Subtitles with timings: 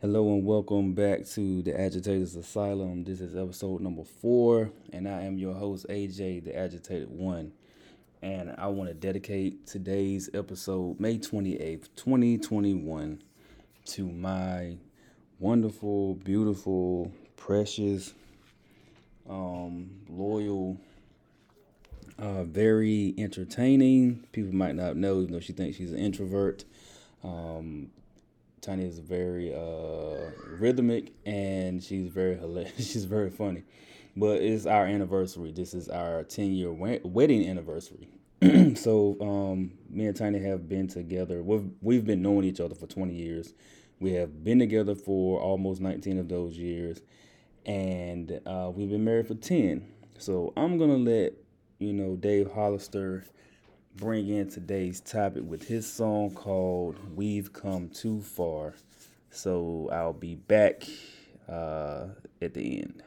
[0.00, 3.02] Hello and welcome back to the Agitators Asylum.
[3.02, 7.50] This is episode number four, and I am your host, AJ, the Agitated One.
[8.22, 13.20] And I want to dedicate today's episode, May 28th, 2021,
[13.86, 14.76] to my
[15.40, 18.14] wonderful, beautiful, precious,
[19.28, 20.78] um, loyal,
[22.20, 24.28] uh, very entertaining.
[24.30, 26.64] People might not know, even though she thinks she's an introvert.
[27.24, 27.90] Um,
[28.60, 32.74] Tanya is very uh, rhythmic and she's very hilarious.
[32.76, 33.64] she's very funny.
[34.16, 35.52] But it's our anniversary.
[35.52, 38.08] This is our 10 year wedding anniversary.
[38.74, 41.42] so um, me and Tanya have been together.
[41.42, 43.54] We've, we've been knowing each other for 20 years.
[44.00, 47.00] We have been together for almost 19 of those years.
[47.66, 49.86] And uh, we've been married for 10.
[50.18, 51.34] So I'm going to let,
[51.78, 53.24] you know, Dave Hollister
[53.98, 58.74] bring in today's topic with his song called We've Come Too Far.
[59.32, 60.84] So I'll be back
[61.48, 62.06] uh,
[62.40, 63.02] at the end.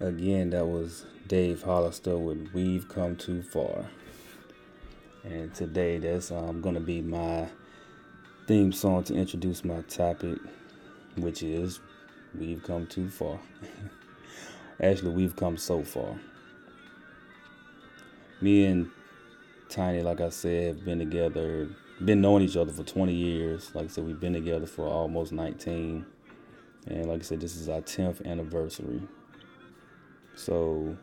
[0.00, 3.84] Again, that was Dave Hollister with We've Come Too Far.
[5.24, 7.46] And today, that's um, going to be my
[8.46, 10.38] theme song to introduce my topic,
[11.18, 11.80] which is
[12.34, 13.40] We've Come Too Far.
[14.82, 16.18] Actually, we've come so far.
[18.40, 18.90] Me and
[19.68, 21.68] Tiny, like I said, have been together,
[22.02, 23.74] been knowing each other for 20 years.
[23.74, 26.06] Like I said, we've been together for almost 19.
[26.86, 29.02] And like I said, this is our 10th anniversary.
[30.40, 30.96] So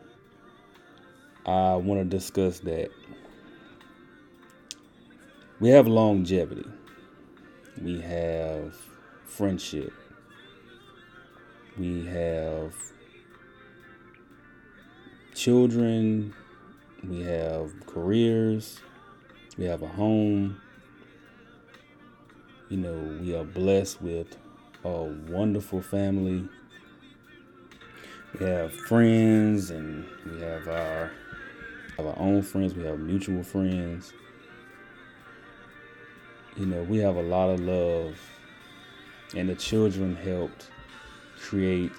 [1.46, 2.90] I want to discuss that.
[5.60, 6.66] We have longevity.
[7.80, 8.76] We have
[9.26, 9.94] friendship.
[11.78, 12.74] We have
[15.36, 16.34] children.
[17.08, 18.80] We have careers.
[19.56, 20.60] We have a home.
[22.70, 24.36] You know, we are blessed with
[24.84, 26.50] a wonderful family
[28.40, 31.12] we have friends and we have our
[31.98, 34.14] have our own friends, we have mutual friends.
[36.56, 38.20] You know, we have a lot of love
[39.36, 40.70] and the children helped
[41.40, 41.92] create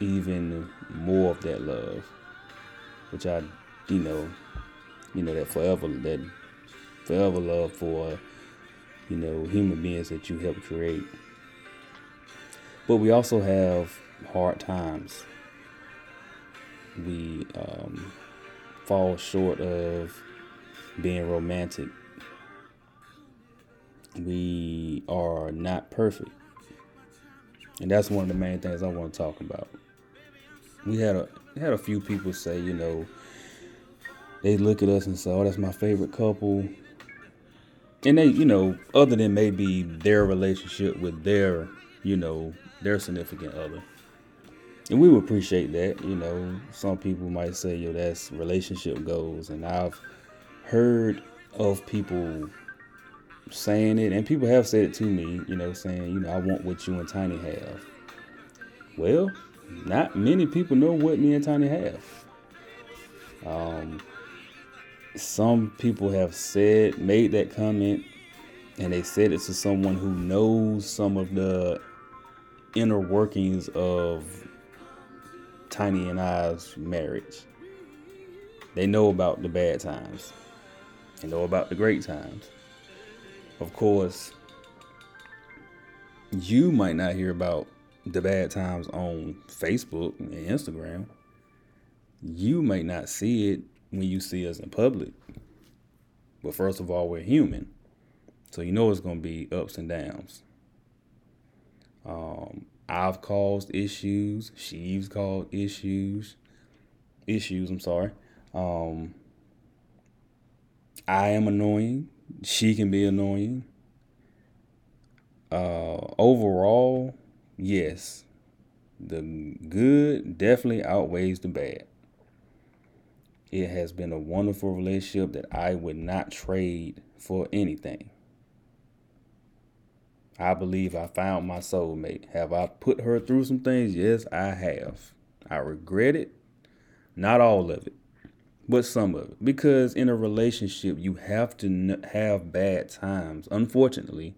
[0.00, 2.04] even more of that love.
[3.10, 3.42] Which I
[3.88, 4.28] you know,
[5.14, 6.30] you know, that forever that
[7.04, 8.18] forever love for
[9.08, 11.04] you know, human beings that you help create.
[12.86, 13.98] But we also have
[14.32, 15.24] hard times
[16.98, 18.12] we um,
[18.84, 20.16] fall short of
[21.00, 21.88] being romantic.
[24.16, 26.30] We are not perfect.
[27.80, 29.68] And that's one of the main things I want to talk about.
[30.86, 33.06] We had a had a few people say, you know,
[34.42, 36.68] they look at us and say, "Oh, that's my favorite couple."
[38.04, 41.68] And they, you know, other than maybe their relationship with their,
[42.02, 42.52] you know,
[42.82, 43.82] their significant other
[44.90, 46.02] and we would appreciate that.
[46.02, 49.98] You know, some people might say, "Yo, that's relationship goals," and I've
[50.64, 51.22] heard
[51.54, 52.48] of people
[53.50, 55.40] saying it, and people have said it to me.
[55.46, 57.84] You know, saying, "You know, I want what you and Tiny have."
[58.96, 59.30] Well,
[59.86, 62.24] not many people know what me and Tiny have.
[63.46, 64.00] Um,
[65.16, 68.04] some people have said, made that comment,
[68.78, 71.80] and they said it to someone who knows some of the
[72.74, 74.43] inner workings of
[75.74, 77.42] Tiny and I's marriage.
[78.76, 80.32] They know about the bad times.
[81.20, 82.48] They know about the great times.
[83.58, 84.30] Of course,
[86.30, 87.66] you might not hear about
[88.06, 91.06] the bad times on Facebook and Instagram.
[92.22, 95.10] You might not see it when you see us in public.
[96.44, 97.68] But first of all, we're human.
[98.52, 100.44] So you know it's going to be ups and downs.
[102.06, 104.52] Um, I've caused issues.
[104.56, 106.36] She's caused issues.
[107.26, 108.10] Issues, I'm sorry.
[108.52, 109.14] Um,
[111.08, 112.08] I am annoying.
[112.42, 113.64] She can be annoying.
[115.50, 117.14] Uh, overall,
[117.56, 118.24] yes,
[118.98, 119.22] the
[119.68, 121.84] good definitely outweighs the bad.
[123.52, 128.10] It has been a wonderful relationship that I would not trade for anything.
[130.38, 132.28] I believe I found my soulmate.
[132.30, 133.94] Have I put her through some things?
[133.94, 135.12] Yes, I have.
[135.48, 136.34] I regret it.
[137.14, 137.94] Not all of it,
[138.68, 139.44] but some of it.
[139.44, 144.34] Because in a relationship, you have to have bad times, unfortunately,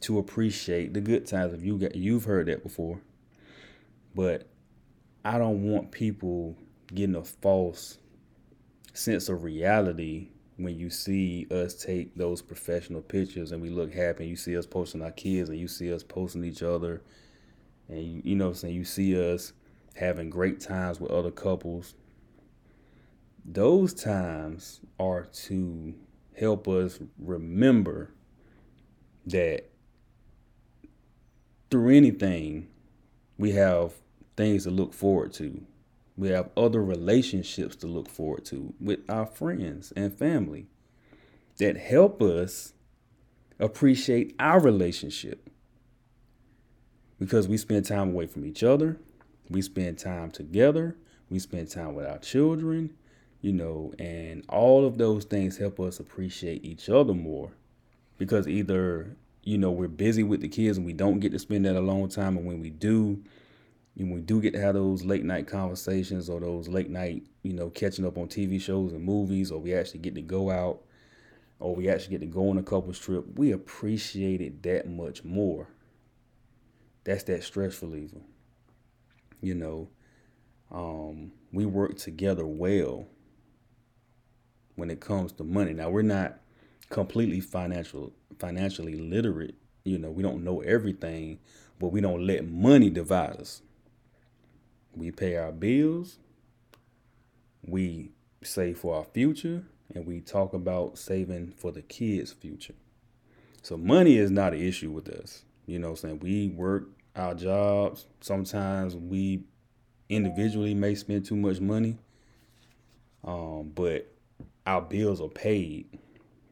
[0.00, 1.52] to appreciate the good times.
[1.52, 3.00] If you got, you've heard that before,
[4.14, 4.46] but
[5.24, 6.56] I don't want people
[6.94, 7.98] getting a false
[8.92, 14.26] sense of reality when you see us take those professional pictures and we look happy,
[14.26, 17.02] you see us posting our kids and you see us posting each other,
[17.88, 19.52] and you, you know what I'm saying, you see us
[19.96, 21.94] having great times with other couples.
[23.44, 25.94] Those times are to
[26.36, 28.10] help us remember
[29.26, 29.70] that
[31.70, 32.68] through anything,
[33.38, 33.92] we have
[34.36, 35.64] things to look forward to.
[36.16, 40.66] We have other relationships to look forward to with our friends and family
[41.58, 42.72] that help us
[43.58, 45.48] appreciate our relationship.
[47.18, 48.98] Because we spend time away from each other,
[49.48, 50.96] we spend time together,
[51.30, 52.94] we spend time with our children,
[53.40, 57.52] you know, and all of those things help us appreciate each other more.
[58.18, 61.64] Because either, you know, we're busy with the kids and we don't get to spend
[61.66, 63.22] that alone time, and when we do,
[63.96, 67.52] and we do get to have those late night conversations or those late night, you
[67.52, 70.82] know, catching up on TV shows and movies, or we actually get to go out,
[71.60, 75.22] or we actually get to go on a couples trip, we appreciate it that much
[75.22, 75.68] more.
[77.04, 78.20] That's that stress reliever.
[79.40, 79.88] You know,
[80.72, 83.06] um, we work together well
[84.74, 85.72] when it comes to money.
[85.72, 86.40] Now we're not
[86.90, 89.54] completely financial financially literate.
[89.84, 91.38] You know, we don't know everything,
[91.78, 93.62] but we don't let money divide us.
[94.96, 96.18] We pay our bills,
[97.66, 98.10] we
[98.42, 99.64] save for our future,
[99.94, 102.74] and we talk about saving for the kids' future.
[103.62, 105.44] So money is not an issue with us.
[105.66, 106.20] You know what I'm saying?
[106.20, 108.06] We work our jobs.
[108.20, 109.44] Sometimes we
[110.08, 111.96] individually may spend too much money.
[113.24, 114.12] Um, but
[114.66, 115.98] our bills are paid.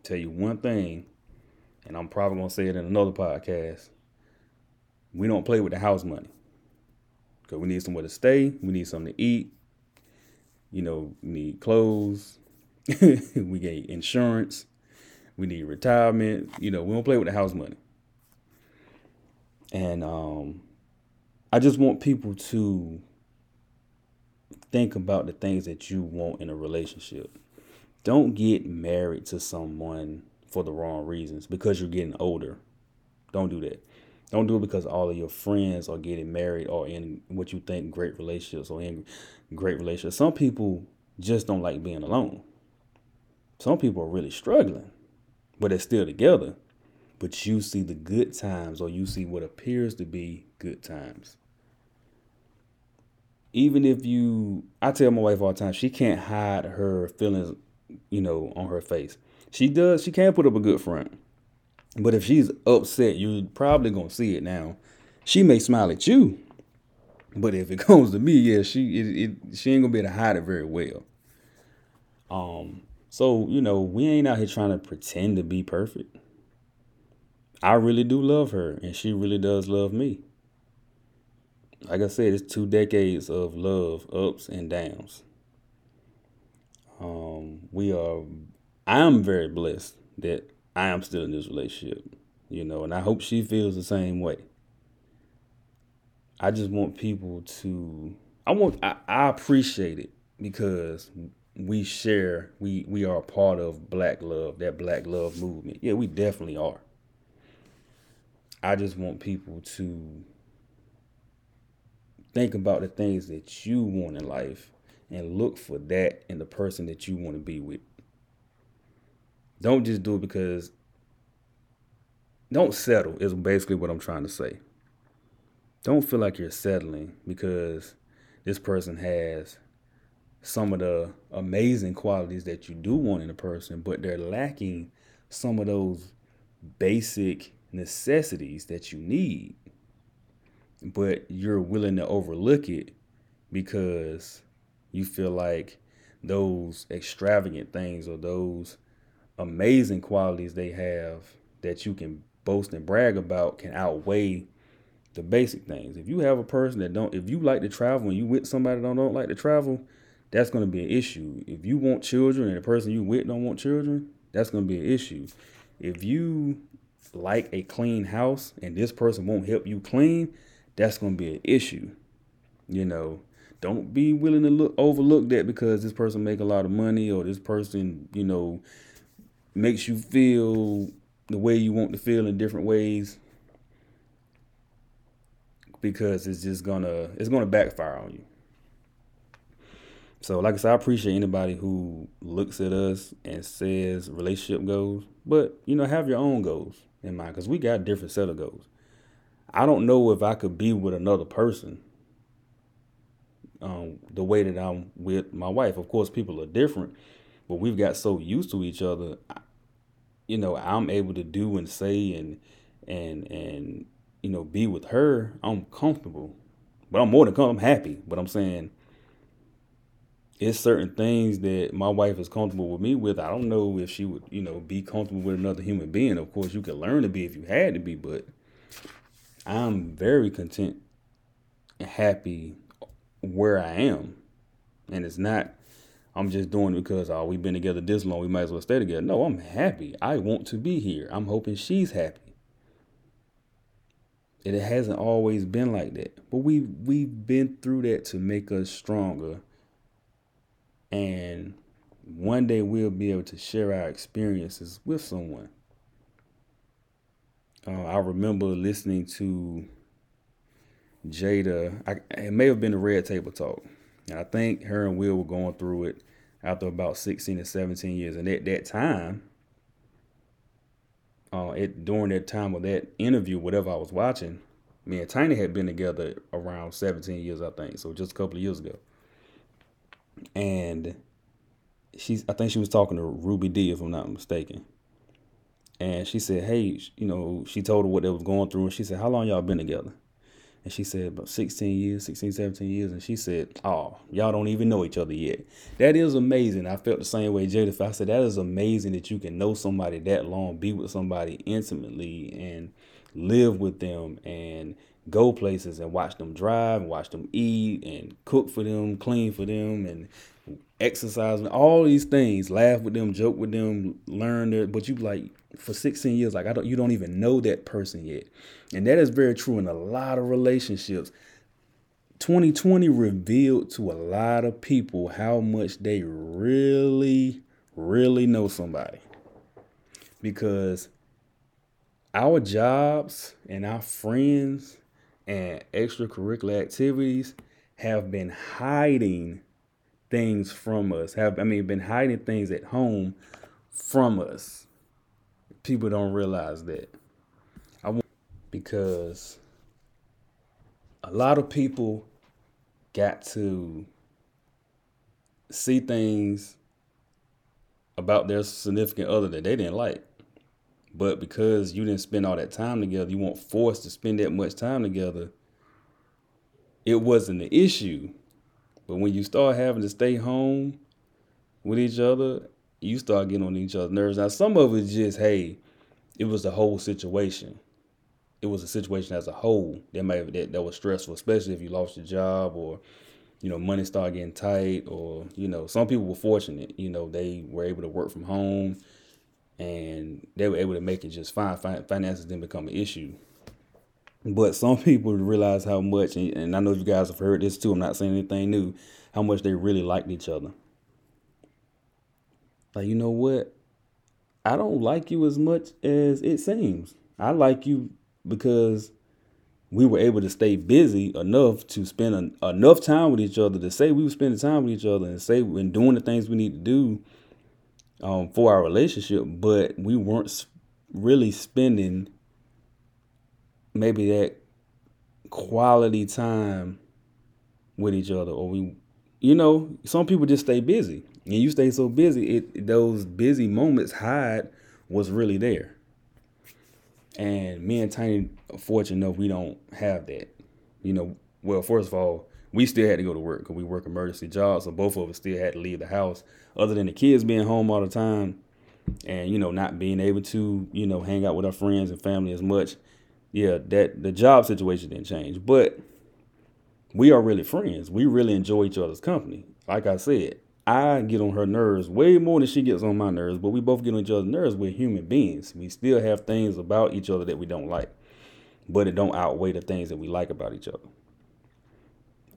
[0.02, 1.07] Tell you one thing,
[1.87, 3.90] and I'm probably gonna say it in another podcast.
[5.14, 6.31] We don't play with the house money.
[7.52, 8.54] Cause we need somewhere to stay.
[8.62, 9.52] We need something to eat.
[10.71, 12.38] You know, we need clothes.
[13.02, 14.64] we get insurance.
[15.37, 16.49] We need retirement.
[16.59, 17.76] You know, we don't play with the house money.
[19.71, 20.62] And um,
[21.52, 23.02] I just want people to
[24.71, 27.38] think about the things that you want in a relationship.
[28.02, 32.56] Don't get married to someone for the wrong reasons because you're getting older.
[33.30, 33.85] Don't do that.
[34.33, 37.61] Don't do it because all of your friends are getting married or in what you
[37.61, 39.05] think great relationships or in
[39.55, 40.17] great relationships.
[40.17, 40.87] Some people
[41.21, 42.43] just don't like being alone.
[43.59, 44.91] Some people are really struggling,
[45.61, 46.55] but they're still together.
[47.19, 51.37] But you see the good times or you see what appears to be good times.
[53.53, 57.55] Even if you, I tell my wife all the time, she can't hide her feelings,
[58.09, 59.19] you know, on her face.
[59.51, 61.19] She does, she can put up a good front
[61.97, 64.77] but if she's upset, you're probably gonna see it now.
[65.25, 66.39] She may smile at you,
[67.37, 70.11] but if it comes to me, yeah, she it, it she ain't gonna be able
[70.11, 71.05] to hide it very well.
[72.31, 76.17] Um, so you know, we ain't out here trying to pretend to be perfect.
[77.63, 80.21] I really do love her, and she really does love me.
[81.83, 85.23] like I said, it's two decades of love, ups and downs.
[87.01, 88.23] Um, we are.
[88.87, 92.02] I am very blessed that I am still in this relationship,
[92.49, 94.38] you know, and I hope she feels the same way.
[96.41, 98.14] I just want people to.
[98.47, 98.79] I want.
[98.83, 100.11] I, I appreciate it
[100.41, 101.11] because
[101.55, 102.50] we share.
[102.59, 105.79] We we are a part of Black Love, that Black Love movement.
[105.83, 106.81] Yeah, we definitely are.
[108.62, 110.25] I just want people to
[112.33, 114.71] think about the things that you want in life
[115.11, 117.81] and look for that in the person that you want to be with.
[119.62, 120.73] Don't just do it because
[122.52, 124.59] don't settle is basically what I'm trying to say.
[125.85, 127.95] Don't feel like you're settling because
[128.45, 129.59] this person has
[130.42, 134.90] some of the amazing qualities that you do want in a person, but they're lacking
[135.31, 136.12] some of those
[136.81, 139.54] basic necessities that you need.
[140.83, 142.97] But you're willing to overlook it
[143.52, 144.42] because
[144.90, 145.78] you feel like
[146.25, 148.78] those extravagant things or those
[149.39, 151.25] amazing qualities they have
[151.62, 154.47] that you can boast and brag about can outweigh
[155.15, 155.97] the basic things.
[155.97, 158.47] If you have a person that don't, if you like to travel and you with
[158.47, 159.81] somebody that don't, don't like to travel,
[160.31, 161.45] that's going to be an issue.
[161.47, 164.69] If you want children and the person you with don't want children, that's going to
[164.69, 165.27] be an issue.
[165.79, 166.62] If you
[167.12, 170.33] like a clean house and this person won't help you clean,
[170.77, 171.91] that's going to be an issue.
[172.69, 173.21] You know,
[173.61, 177.11] don't be willing to look overlook that because this person make a lot of money
[177.11, 178.62] or this person, you know,
[179.54, 180.88] makes you feel
[181.28, 183.18] the way you want to feel in different ways
[185.80, 188.25] because it's just gonna it's gonna backfire on you.
[190.21, 195.04] So, like I said, I appreciate anybody who looks at us and says relationship goals,
[195.26, 198.37] but you know, have your own goals in mind because we got different set of
[198.37, 198.68] goals.
[199.52, 201.80] I don't know if I could be with another person
[203.61, 205.76] um, the way that I'm with my wife.
[205.76, 206.94] Of course, people are different,
[207.52, 209.18] but we've got so used to each other.
[210.26, 212.40] You know, I'm able to do and say and
[212.88, 213.85] and and
[214.23, 215.35] you know be with her.
[215.44, 216.35] I'm comfortable,
[216.90, 217.50] but I'm more than comfortable.
[217.50, 217.99] I'm happy.
[218.09, 218.71] But I'm saying
[220.40, 223.18] it's certain things that my wife is comfortable with me with.
[223.18, 226.16] I don't know if she would, you know, be comfortable with another human being.
[226.16, 228.25] Of course, you could learn to be if you had to be, but
[229.44, 230.78] I'm very content
[231.78, 232.56] and happy
[233.21, 234.16] where I am.
[234.90, 235.52] And it's not
[236.14, 238.61] I'm just doing it because oh we've been together this long, we might as well
[238.61, 239.02] stay together.
[239.02, 239.95] No, I'm happy.
[240.02, 241.09] I want to be here.
[241.11, 242.35] I'm hoping she's happy.
[244.45, 246.19] And it hasn't always been like that.
[246.31, 249.40] But we we've been through that to make us stronger
[250.92, 251.54] and
[252.04, 255.49] one day we'll be able to share our experiences with someone.
[257.66, 259.66] Uh, I remember listening to
[261.09, 261.83] Jada.
[261.87, 263.62] I, it may have been a Red Table Talk.
[264.09, 266.02] And I think her and Will were going through it
[266.42, 268.16] after about 16 or 17 years.
[268.16, 269.23] And at that time,
[271.32, 274.40] uh, it during that time of that interview, whatever I was watching,
[274.85, 277.78] me and Tiny had been together around 17 years, I think.
[277.78, 278.76] So just a couple of years ago
[280.35, 280.94] and
[281.97, 284.64] she's I think she was talking to Ruby Dee if I'm not mistaken.
[285.80, 288.73] And she said, "Hey, you know," she told her what they was going through, and
[288.73, 289.92] she said, "How long y'all been together?"
[290.64, 294.49] And she said, "About 16 years, 16, 17 years." And she said, "Oh, y'all don't
[294.49, 295.40] even know each other yet."
[295.78, 296.66] That is amazing.
[296.66, 297.81] I felt the same way, Jada.
[297.81, 301.35] I said that is amazing that you can know somebody that long, be with somebody
[301.47, 302.73] intimately, and
[303.14, 304.76] live with them, and
[305.11, 309.33] go places and watch them drive and watch them eat and cook for them, clean
[309.33, 310.07] for them, and
[310.81, 312.51] exercise all these things.
[312.51, 314.67] Laugh with them, joke with them, learn their.
[314.67, 318.05] But you like for 16 years, like I don't, you don't even know that person
[318.05, 318.25] yet,
[318.75, 321.13] and that is very true in a lot of relationships.
[322.19, 327.43] 2020 revealed to a lot of people how much they really,
[327.75, 328.99] really know somebody
[330.21, 330.89] because
[332.15, 334.77] our jobs and our friends
[335.27, 337.35] and extracurricular activities
[337.77, 339.41] have been hiding
[340.12, 341.14] things from us.
[341.14, 343.14] Have I mean been hiding things at home
[343.71, 344.66] from us.
[345.62, 346.95] People don't realize that.
[347.83, 348.04] I want
[348.50, 349.38] because
[351.02, 352.04] a lot of people
[352.92, 353.87] got to
[355.50, 356.57] see things
[357.97, 360.04] about their significant other that they didn't like.
[360.95, 364.31] But because you didn't spend all that time together, you weren't forced to spend that
[364.31, 365.31] much time together.
[366.85, 368.12] It wasn't an issue.
[368.87, 370.79] But when you start having to stay home
[371.65, 372.49] with each other,
[372.81, 374.19] you start getting on each other's nerves.
[374.19, 375.59] Now, some of it's just, hey,
[376.19, 377.59] it was the whole situation.
[378.43, 381.55] it was a situation as a whole that may have, that, that was stressful, especially
[381.55, 382.81] if you lost your job or
[383.41, 387.09] you know money started getting tight or you know some people were fortunate you know
[387.09, 388.79] they were able to work from home
[389.59, 391.57] and they were able to make it just fine
[391.89, 393.12] finances didn't become an issue
[394.25, 397.73] but some people realize how much and i know you guys have heard this too
[397.73, 398.75] i'm not saying anything new
[399.12, 400.52] how much they really liked each other.
[402.75, 403.55] Like you know what?
[404.45, 406.95] I don't like you as much as it seems.
[407.19, 407.91] I like you
[408.26, 408.91] because
[409.71, 413.59] we were able to stay busy enough to spend an, enough time with each other
[413.59, 416.29] to say we were spending time with each other and say we're doing the things
[416.29, 417.02] we need to do
[418.02, 420.47] um, for our relationship, but we weren't
[420.93, 422.09] really spending
[423.75, 424.37] maybe that
[425.31, 426.79] quality time
[427.76, 428.76] with each other, or we,
[429.21, 433.49] you know, some people just stay busy, and you stay so busy, it those busy
[433.49, 434.49] moments hide
[434.88, 435.76] what's really there.
[437.19, 440.29] And me and Tiny fortunate enough we don't have that.
[440.83, 443.64] You know, well, first of all, we still had to go to work because we
[443.64, 446.23] work emergency jobs, so both of us still had to leave the house.
[446.57, 448.38] Other than the kids being home all the time,
[449.07, 452.00] and you know not being able to you know hang out with our friends and
[452.00, 452.76] family as much,
[453.33, 455.45] yeah, that the job situation didn't change.
[455.45, 455.79] But
[456.95, 457.91] we are really friends.
[457.91, 459.47] We really enjoy each other's company.
[459.67, 463.11] Like I said, I get on her nerves way more than she gets on my
[463.11, 464.55] nerves, but we both get on each other's nerves.
[464.55, 465.55] We're human beings.
[465.55, 467.91] We still have things about each other that we don't like,
[468.69, 470.89] but it don't outweigh the things that we like about each other.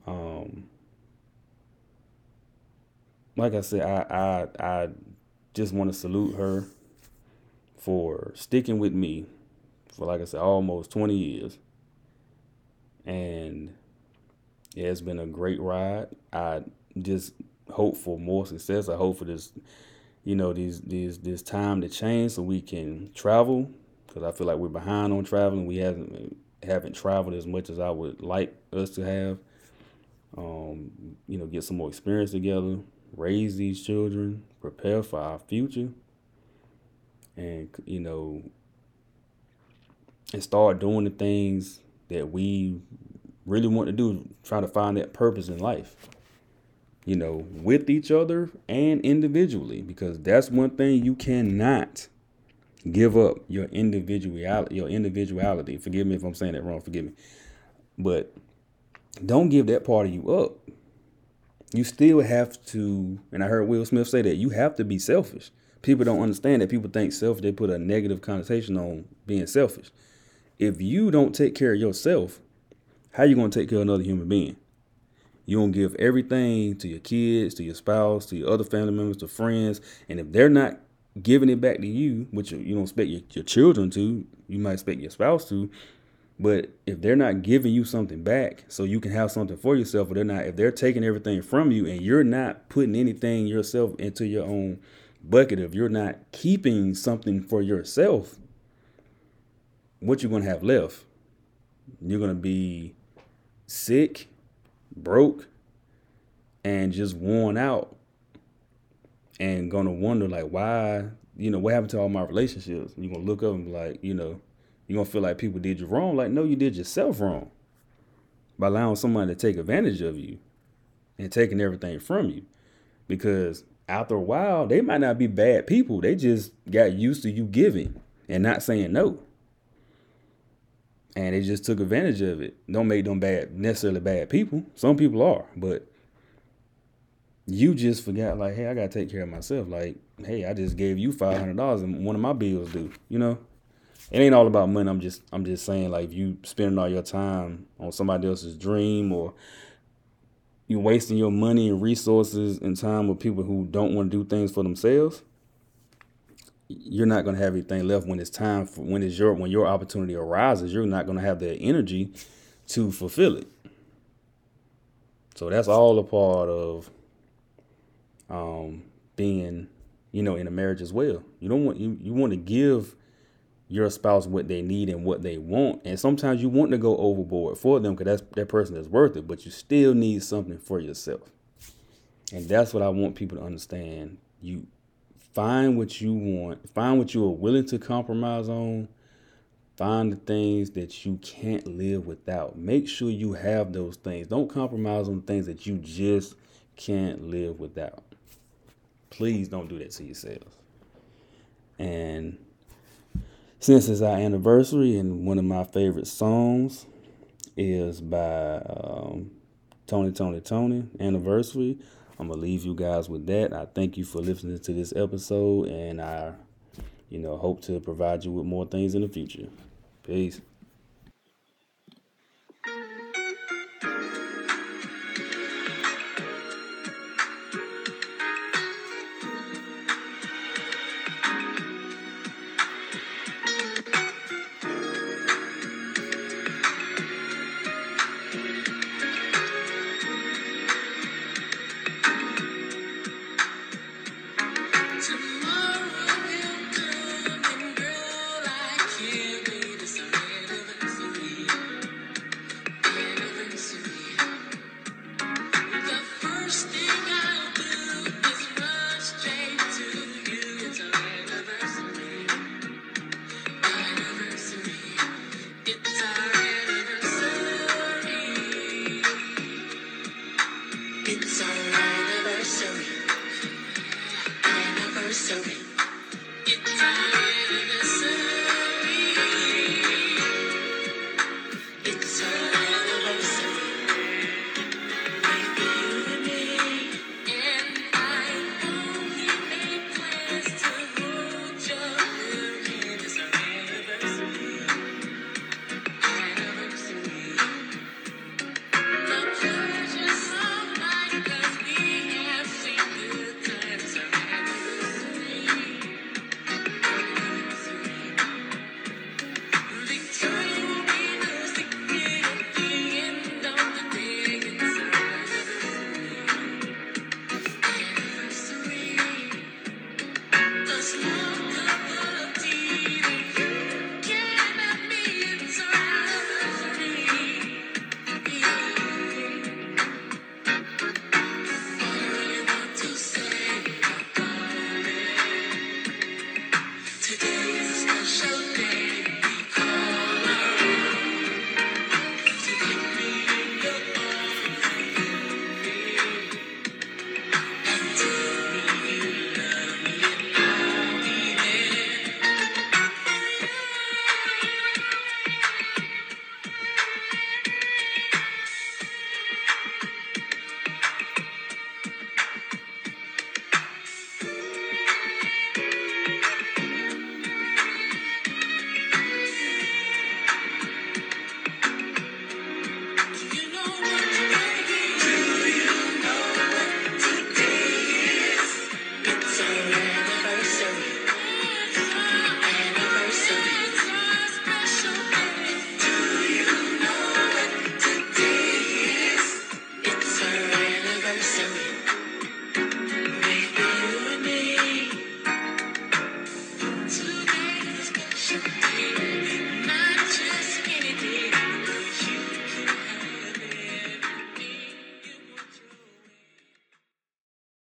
[0.06, 0.68] Um,
[3.36, 4.88] like I said, I I I
[5.52, 6.64] just want to salute her
[7.76, 9.26] for sticking with me
[9.96, 11.58] for like I said almost 20 years.
[13.04, 13.74] And
[14.74, 16.08] yeah, it's been a great ride.
[16.32, 16.62] I
[17.00, 17.34] just
[17.70, 18.88] hope for more success.
[18.88, 19.52] I hope for this,
[20.24, 23.70] you know, these these this time to change so we can travel
[24.06, 25.66] because I feel like we're behind on traveling.
[25.66, 29.38] We haven't haven't traveled as much as I would like us to have.
[30.36, 30.90] Um,
[31.26, 32.78] you know, get some more experience together,
[33.16, 35.88] raise these children, prepare for our future,
[37.36, 38.42] and you know,
[40.32, 42.80] and start doing the things that we
[43.44, 44.28] really want to do.
[44.42, 45.94] Try to find that purpose in life
[47.06, 52.08] you know, with each other and individually, because that's one thing you cannot
[52.90, 54.74] give up your individuality.
[54.74, 55.78] Your individuality.
[55.78, 56.80] Forgive me if I'm saying that wrong.
[56.80, 57.12] Forgive me,
[57.96, 58.36] but
[59.24, 60.58] don't give that part of you up.
[61.72, 64.98] You still have to, and I heard Will Smith say that you have to be
[64.98, 65.50] selfish.
[65.82, 66.70] People don't understand that.
[66.70, 67.42] People think selfish.
[67.42, 69.90] They put a negative connotation on being selfish.
[70.58, 72.40] If you don't take care of yourself,
[73.12, 74.56] how you gonna take care of another human being?
[75.46, 78.92] You're going to give everything to your kids, to your spouse, to your other family
[78.92, 79.80] members, to friends.
[80.08, 80.80] And if they're not
[81.22, 84.72] giving it back to you, which you don't expect your, your children to, you might
[84.72, 85.70] expect your spouse to.
[86.38, 90.10] But if they're not giving you something back so you can have something for yourself,
[90.10, 93.94] or they're not, if they're taking everything from you and you're not putting anything yourself
[94.00, 94.80] into your own
[95.22, 98.36] bucket, if you're not keeping something for yourself,
[100.06, 101.04] what you're going to have left?
[102.00, 102.94] You're going to be
[103.66, 104.28] sick
[104.96, 105.48] broke
[106.64, 107.96] and just worn out
[109.38, 111.04] and gonna wonder like why
[111.36, 112.94] you know what happened to all my relationships?
[112.96, 114.40] You're gonna look up and be like you know
[114.86, 116.16] you're gonna feel like people did you wrong?
[116.16, 117.50] Like no you did yourself wrong
[118.58, 120.38] by allowing somebody to take advantage of you
[121.18, 122.42] and taking everything from you.
[123.06, 126.00] Because after a while they might not be bad people.
[126.00, 129.20] They just got used to you giving and not saying no
[131.16, 132.54] and they just took advantage of it.
[132.70, 134.62] Don't make them bad, necessarily bad people.
[134.74, 135.90] Some people are, but
[137.46, 139.66] you just forgot, like, hey, I gotta take care of myself.
[139.66, 142.92] Like, hey, I just gave you five hundred dollars and one of my bills due.
[143.08, 143.38] You know,
[144.10, 144.90] it ain't all about money.
[144.90, 148.56] I'm just, I'm just saying, like, if you spending all your time on somebody else's
[148.56, 149.32] dream or
[150.66, 154.28] you wasting your money and resources and time with people who don't want to do
[154.28, 155.22] things for themselves
[156.68, 159.50] you're not going to have anything left when it's time for when it's your when
[159.50, 162.12] your opportunity arises you're not going to have the energy
[162.68, 163.46] to fulfill it.
[165.36, 166.90] So that's all a part of
[168.28, 168.82] um
[169.14, 169.68] being
[170.10, 171.22] you know in a marriage as well.
[171.40, 172.96] You don't want you you want to give
[173.68, 175.82] your spouse what they need and what they want.
[175.84, 179.16] And sometimes you want to go overboard for them because that's that person is worth
[179.16, 181.30] it but you still need something for yourself.
[182.32, 184.18] And that's what i want people to understand.
[184.40, 184.66] You
[185.36, 186.66] Find what you want.
[186.70, 188.88] Find what you are willing to compromise on.
[189.76, 192.56] Find the things that you can't live without.
[192.56, 194.28] Make sure you have those things.
[194.28, 196.36] Don't compromise on things that you just
[196.76, 198.02] can't live without.
[199.10, 200.56] Please don't do that to yourself.
[201.78, 202.38] And
[203.60, 206.86] since it's our anniversary, and one of my favorite songs
[207.58, 209.32] is by um,
[209.86, 211.76] Tony Toni Toné Anniversary.
[212.18, 213.52] I'm gonna leave you guys with that.
[213.52, 216.32] I thank you for listening to this episode, and I,
[217.10, 219.48] you know, hope to provide you with more things in the future.
[220.02, 220.40] Peace.
[320.86, 321.25] Today